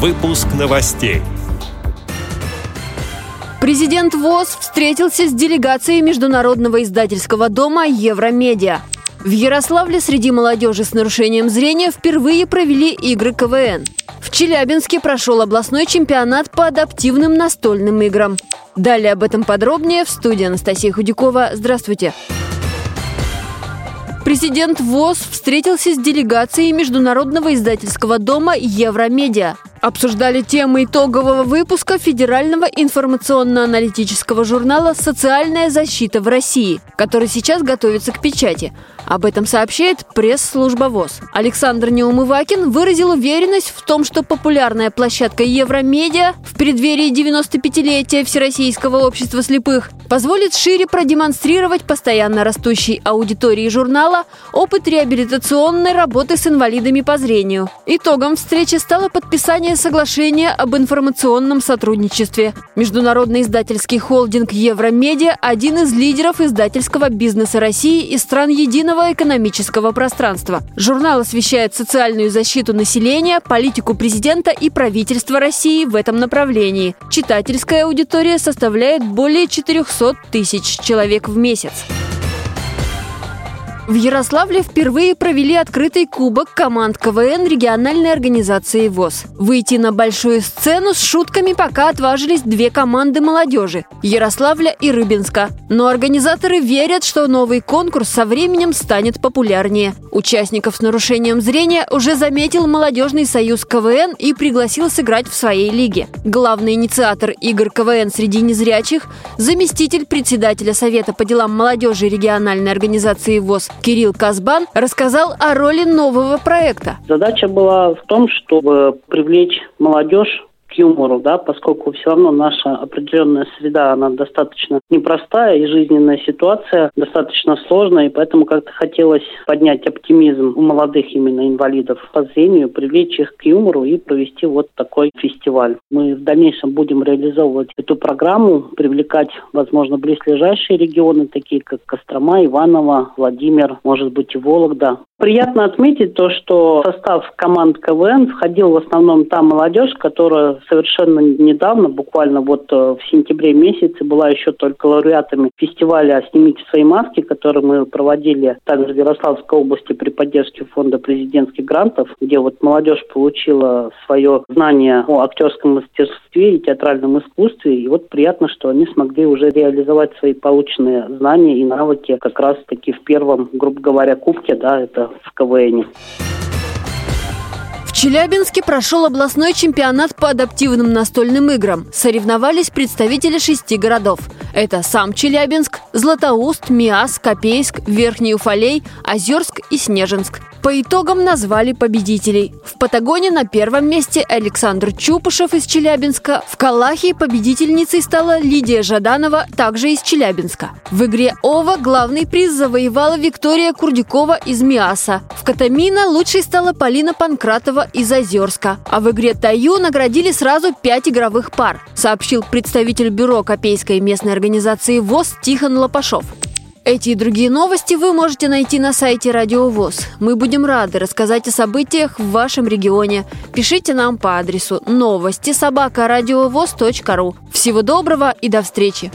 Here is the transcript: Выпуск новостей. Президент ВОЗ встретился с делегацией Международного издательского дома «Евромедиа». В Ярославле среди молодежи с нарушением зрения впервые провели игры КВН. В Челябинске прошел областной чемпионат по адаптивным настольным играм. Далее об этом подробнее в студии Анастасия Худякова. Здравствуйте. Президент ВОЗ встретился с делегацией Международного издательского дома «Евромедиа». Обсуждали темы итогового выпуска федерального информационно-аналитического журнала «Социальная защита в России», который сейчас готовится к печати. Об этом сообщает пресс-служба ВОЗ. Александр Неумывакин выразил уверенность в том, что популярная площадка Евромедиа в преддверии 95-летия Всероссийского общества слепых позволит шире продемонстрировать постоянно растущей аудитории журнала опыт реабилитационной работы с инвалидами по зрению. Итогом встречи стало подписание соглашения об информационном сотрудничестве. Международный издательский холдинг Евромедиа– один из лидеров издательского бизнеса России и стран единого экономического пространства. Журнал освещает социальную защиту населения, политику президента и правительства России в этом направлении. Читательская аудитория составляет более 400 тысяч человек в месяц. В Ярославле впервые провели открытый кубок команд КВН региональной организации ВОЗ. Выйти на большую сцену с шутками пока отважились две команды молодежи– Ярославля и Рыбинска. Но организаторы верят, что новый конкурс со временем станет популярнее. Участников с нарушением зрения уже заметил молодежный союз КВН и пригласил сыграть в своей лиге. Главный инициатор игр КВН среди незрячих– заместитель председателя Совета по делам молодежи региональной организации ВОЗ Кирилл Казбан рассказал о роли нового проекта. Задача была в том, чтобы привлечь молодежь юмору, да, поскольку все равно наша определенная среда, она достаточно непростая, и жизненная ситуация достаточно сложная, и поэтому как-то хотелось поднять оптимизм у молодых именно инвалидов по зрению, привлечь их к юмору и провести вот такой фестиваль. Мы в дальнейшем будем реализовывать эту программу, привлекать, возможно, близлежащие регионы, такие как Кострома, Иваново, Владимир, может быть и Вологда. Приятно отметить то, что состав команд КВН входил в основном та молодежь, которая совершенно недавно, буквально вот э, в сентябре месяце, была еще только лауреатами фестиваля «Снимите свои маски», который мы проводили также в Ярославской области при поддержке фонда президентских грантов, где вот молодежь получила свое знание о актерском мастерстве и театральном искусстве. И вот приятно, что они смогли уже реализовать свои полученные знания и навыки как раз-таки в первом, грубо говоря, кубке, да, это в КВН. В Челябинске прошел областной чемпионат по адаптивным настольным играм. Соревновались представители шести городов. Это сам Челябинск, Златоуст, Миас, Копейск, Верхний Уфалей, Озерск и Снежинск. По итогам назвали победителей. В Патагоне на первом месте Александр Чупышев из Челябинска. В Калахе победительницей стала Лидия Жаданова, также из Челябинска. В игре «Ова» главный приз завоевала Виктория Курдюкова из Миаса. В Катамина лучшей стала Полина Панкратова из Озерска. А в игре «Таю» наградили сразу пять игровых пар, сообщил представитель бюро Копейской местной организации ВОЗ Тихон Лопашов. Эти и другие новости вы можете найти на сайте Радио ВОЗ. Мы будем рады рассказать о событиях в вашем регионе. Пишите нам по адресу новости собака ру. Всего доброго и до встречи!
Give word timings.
Выпуск 0.00 0.46
новостей. 0.56 1.22
Президент 3.60 4.14
ВОЗ 4.14 4.56
встретился 4.60 5.26
с 5.26 5.32
делегацией 5.32 6.02
Международного 6.02 6.84
издательского 6.84 7.48
дома 7.48 7.84
«Евромедиа». 7.84 8.78
В 9.18 9.30
Ярославле 9.30 10.00
среди 10.00 10.30
молодежи 10.30 10.84
с 10.84 10.94
нарушением 10.94 11.48
зрения 11.48 11.90
впервые 11.90 12.46
провели 12.46 12.92
игры 12.92 13.34
КВН. 13.34 13.86
В 14.20 14.30
Челябинске 14.30 15.00
прошел 15.00 15.40
областной 15.40 15.84
чемпионат 15.84 16.52
по 16.52 16.66
адаптивным 16.66 17.34
настольным 17.34 18.00
играм. 18.02 18.36
Далее 18.76 19.14
об 19.14 19.24
этом 19.24 19.42
подробнее 19.42 20.04
в 20.04 20.10
студии 20.10 20.44
Анастасия 20.44 20.92
Худякова. 20.92 21.50
Здравствуйте. 21.54 22.14
Президент 24.24 24.78
ВОЗ 24.78 25.18
встретился 25.28 25.92
с 25.92 25.98
делегацией 25.98 26.70
Международного 26.70 27.52
издательского 27.52 28.20
дома 28.20 28.54
«Евромедиа». 28.56 29.56
Обсуждали 29.80 30.42
темы 30.42 30.84
итогового 30.84 31.44
выпуска 31.44 31.98
федерального 31.98 32.64
информационно-аналитического 32.64 34.44
журнала 34.44 34.94
«Социальная 34.94 35.70
защита 35.70 36.20
в 36.20 36.26
России», 36.26 36.80
который 36.96 37.28
сейчас 37.28 37.62
готовится 37.62 38.12
к 38.12 38.20
печати. 38.20 38.72
Об 39.06 39.24
этом 39.24 39.46
сообщает 39.46 40.04
пресс-служба 40.14 40.84
ВОЗ. 40.84 41.20
Александр 41.32 41.90
Неумывакин 41.90 42.70
выразил 42.70 43.12
уверенность 43.12 43.72
в 43.74 43.82
том, 43.82 44.04
что 44.04 44.22
популярная 44.22 44.90
площадка 44.90 45.44
Евромедиа 45.44 46.34
в 46.44 46.56
преддверии 46.58 47.10
95-летия 47.10 48.24
Всероссийского 48.24 49.06
общества 49.06 49.42
слепых 49.42 49.90
позволит 50.10 50.54
шире 50.54 50.86
продемонстрировать 50.86 51.82
постоянно 51.82 52.44
растущей 52.44 53.00
аудитории 53.04 53.68
журнала 53.68 54.24
опыт 54.52 54.88
реабилитационной 54.88 55.92
работы 55.92 56.36
с 56.36 56.46
инвалидами 56.46 57.00
по 57.00 57.16
зрению. 57.16 57.70
Итогом 57.86 58.36
встречи 58.36 58.76
стало 58.76 59.08
подписание 59.08 59.67
соглашения 59.76 60.50
об 60.50 60.76
информационном 60.76 61.60
сотрудничестве. 61.60 62.54
Международный 62.76 63.42
издательский 63.42 63.98
холдинг 63.98 64.52
Евромедиа– 64.52 65.36
один 65.40 65.78
из 65.78 65.92
лидеров 65.92 66.40
издательского 66.40 67.08
бизнеса 67.08 67.60
России 67.60 68.06
и 68.06 68.18
стран 68.18 68.50
единого 68.50 69.12
экономического 69.12 69.92
пространства. 69.92 70.62
Журнал 70.76 71.20
освещает 71.20 71.74
социальную 71.74 72.30
защиту 72.30 72.72
населения, 72.72 73.40
политику 73.40 73.94
президента 73.94 74.50
и 74.50 74.70
правительства 74.70 75.40
России 75.40 75.84
в 75.84 75.96
этом 75.96 76.16
направлении. 76.18 76.94
Читательская 77.10 77.84
аудитория 77.84 78.38
составляет 78.38 79.04
более 79.04 79.46
400 79.46 80.16
тысяч 80.30 80.78
человек 80.80 81.28
в 81.28 81.36
месяц. 81.36 81.72
В 83.88 83.94
Ярославле 83.94 84.60
впервые 84.60 85.14
провели 85.14 85.54
открытый 85.54 86.04
кубок 86.04 86.52
команд 86.52 86.98
КВН 86.98 87.46
региональной 87.46 88.12
организации 88.12 88.88
ВОЗ. 88.88 89.24
Выйти 89.38 89.76
на 89.76 89.92
большую 89.92 90.42
сцену 90.42 90.92
с 90.92 91.00
шутками 91.00 91.54
пока 91.54 91.88
отважились 91.88 92.42
две 92.42 92.70
команды 92.70 93.22
молодежи– 93.22 93.86
Ярославля 94.02 94.72
и 94.78 94.90
Рыбинска. 94.90 95.48
Но 95.70 95.86
организаторы 95.86 96.60
верят, 96.60 97.02
что 97.02 97.28
новый 97.28 97.62
конкурс 97.62 98.10
со 98.10 98.26
временем 98.26 98.74
станет 98.74 99.22
популярнее. 99.22 99.94
Участников 100.12 100.76
с 100.76 100.82
нарушением 100.82 101.40
зрения 101.40 101.86
уже 101.90 102.14
заметил 102.14 102.66
молодежный 102.66 103.24
союз 103.24 103.64
КВН 103.64 104.12
и 104.18 104.34
пригласил 104.34 104.90
сыграть 104.90 105.28
в 105.28 105.34
своей 105.34 105.70
лиге. 105.70 106.08
Главный 106.26 106.74
инициатор 106.74 107.30
игр 107.30 107.70
КВН 107.70 108.10
среди 108.10 108.42
незрячих– 108.42 109.06
заместитель 109.38 110.04
председателя 110.04 110.74
Совета 110.74 111.14
по 111.14 111.24
делам 111.24 111.56
молодежи 111.56 112.06
региональной 112.08 112.70
организации 112.70 113.38
ВОЗ 113.38 113.70
Кирилл 113.82 114.12
Казбан 114.12 114.66
рассказал 114.74 115.34
о 115.38 115.54
роли 115.54 115.84
нового 115.84 116.38
проекта. 116.38 116.96
Задача 117.08 117.48
была 117.48 117.94
в 117.94 118.02
том, 118.06 118.28
чтобы 118.28 118.98
привлечь 119.08 119.58
молодежь 119.78 120.44
юмору, 120.78 121.20
да, 121.20 121.38
поскольку 121.38 121.92
все 121.92 122.10
равно 122.10 122.30
наша 122.30 122.76
определенная 122.76 123.46
среда, 123.58 123.92
она 123.92 124.10
достаточно 124.10 124.80
непростая, 124.90 125.58
и 125.58 125.66
жизненная 125.66 126.18
ситуация 126.26 126.90
достаточно 126.96 127.56
сложная, 127.68 128.06
и 128.06 128.10
поэтому 128.10 128.44
как-то 128.44 128.70
хотелось 128.72 129.24
поднять 129.46 129.86
оптимизм 129.86 130.54
у 130.56 130.62
молодых 130.62 131.10
именно 131.12 131.46
инвалидов 131.46 131.98
по 132.12 132.22
зрению, 132.22 132.68
привлечь 132.68 133.18
их 133.18 133.36
к 133.36 133.42
юмору 133.44 133.84
и 133.84 133.96
провести 133.98 134.46
вот 134.46 134.68
такой 134.74 135.10
фестиваль. 135.16 135.76
Мы 135.90 136.14
в 136.14 136.22
дальнейшем 136.22 136.72
будем 136.72 137.02
реализовывать 137.02 137.70
эту 137.76 137.96
программу, 137.96 138.60
привлекать, 138.76 139.30
возможно, 139.52 139.98
близлежащие 139.98 140.78
регионы, 140.78 141.26
такие 141.26 141.60
как 141.60 141.80
Кострома, 141.84 142.44
Иваново, 142.44 143.12
Владимир, 143.16 143.78
может 143.84 144.12
быть 144.12 144.34
и 144.34 144.38
Вологда. 144.38 144.98
Приятно 145.18 145.64
отметить 145.64 146.14
то, 146.14 146.30
что 146.30 146.80
состав 146.84 147.32
команд 147.34 147.78
КВН 147.78 148.28
входил 148.28 148.70
в 148.70 148.76
основном 148.76 149.24
та 149.24 149.42
молодежь, 149.42 149.92
которая 149.94 150.60
совершенно 150.68 151.18
недавно, 151.18 151.88
буквально 151.88 152.40
вот 152.40 152.72
э, 152.72 152.76
в 152.76 152.98
сентябре 153.10 153.52
месяце, 153.52 154.04
была 154.04 154.28
еще 154.28 154.52
только 154.52 154.86
лауреатами 154.86 155.50
фестиваля 155.56 156.24
«Снимите 156.30 156.62
свои 156.70 156.84
маски», 156.84 157.22
который 157.22 157.64
мы 157.64 157.84
проводили 157.84 158.58
также 158.62 158.94
в 158.94 158.96
Ярославской 158.96 159.58
области 159.58 159.92
при 159.92 160.10
поддержке 160.10 160.64
фонда 160.66 160.98
президентских 160.98 161.64
грантов, 161.64 162.10
где 162.20 162.38
вот 162.38 162.62
молодежь 162.62 163.04
получила 163.12 163.90
свое 164.06 164.44
знание 164.48 165.04
о 165.08 165.22
актерском 165.22 165.74
мастерстве 165.74 166.54
и 166.54 166.60
театральном 166.60 167.18
искусстве. 167.18 167.74
И 167.74 167.88
вот 167.88 168.08
приятно, 168.08 168.46
что 168.46 168.68
они 168.68 168.86
смогли 168.86 169.26
уже 169.26 169.50
реализовать 169.50 170.16
свои 170.18 170.32
полученные 170.32 171.08
знания 171.08 171.58
и 171.58 171.64
навыки 171.64 172.18
как 172.20 172.38
раз-таки 172.38 172.92
в 172.92 173.02
первом, 173.02 173.50
грубо 173.52 173.80
говоря, 173.80 174.14
кубке, 174.14 174.54
да, 174.54 174.80
это 174.80 175.07
в 175.24 175.32
КВН. 175.34 175.86
В 177.84 177.92
Челябинске 177.92 178.62
прошел 178.62 179.06
областной 179.06 179.52
чемпионат 179.54 180.14
по 180.14 180.30
адаптивным 180.30 180.92
настольным 180.92 181.50
играм. 181.50 181.86
Соревновались 181.92 182.70
представители 182.70 183.38
шести 183.38 183.76
городов. 183.76 184.20
Это 184.58 184.82
сам 184.82 185.12
Челябинск, 185.12 185.78
Златоуст, 185.92 186.68
Миас, 186.68 187.20
Копейск, 187.20 187.78
Верхний 187.86 188.34
Уфалей, 188.34 188.82
Озерск 189.04 189.60
и 189.70 189.78
Снежинск. 189.78 190.40
По 190.64 190.80
итогам 190.80 191.22
назвали 191.22 191.72
победителей. 191.72 192.52
В 192.64 192.76
Патагоне 192.76 193.30
на 193.30 193.44
первом 193.44 193.88
месте 193.88 194.24
Александр 194.28 194.92
Чупышев 194.92 195.54
из 195.54 195.64
Челябинска. 195.64 196.42
В 196.48 196.56
Калахе 196.56 197.14
победительницей 197.14 198.02
стала 198.02 198.40
Лидия 198.40 198.82
Жаданова, 198.82 199.46
также 199.56 199.92
из 199.92 200.02
Челябинска. 200.02 200.70
В 200.90 201.04
игре 201.04 201.36
«Ова» 201.42 201.76
главный 201.76 202.26
приз 202.26 202.52
завоевала 202.52 203.16
Виктория 203.16 203.72
Курдюкова 203.72 204.40
из 204.44 204.60
Миаса. 204.60 205.22
В 205.36 205.44
Катамина 205.44 206.08
лучшей 206.08 206.42
стала 206.42 206.72
Полина 206.72 207.14
Панкратова 207.14 207.86
из 207.92 208.10
Озерска. 208.10 208.78
А 208.90 208.98
в 208.98 209.08
игре 209.12 209.34
«Таю» 209.34 209.78
наградили 209.78 210.32
сразу 210.32 210.74
пять 210.74 211.08
игровых 211.08 211.52
пар, 211.52 211.80
сообщил 211.98 212.44
представитель 212.48 213.10
бюро 213.10 213.42
Копейской 213.42 214.00
местной 214.00 214.32
организации 214.32 215.00
ВОЗ 215.00 215.34
Тихон 215.42 215.76
Лопашов. 215.76 216.24
Эти 216.84 217.10
и 217.10 217.14
другие 217.14 217.50
новости 217.50 217.94
вы 217.94 218.14
можете 218.14 218.48
найти 218.48 218.78
на 218.78 218.94
сайте 218.94 219.30
Радио 219.30 219.68
ВОЗ. 219.68 220.06
Мы 220.20 220.36
будем 220.36 220.64
рады 220.64 220.98
рассказать 220.98 221.46
о 221.46 221.50
событиях 221.50 222.18
в 222.18 222.30
вашем 222.30 222.66
регионе. 222.66 223.26
Пишите 223.52 223.92
нам 223.92 224.16
по 224.16 224.38
адресу 224.38 224.80
новости 224.86 225.52
собака 225.52 226.08
ру. 227.16 227.36
Всего 227.52 227.82
доброго 227.82 228.34
и 228.40 228.48
до 228.48 228.62
встречи! 228.62 229.10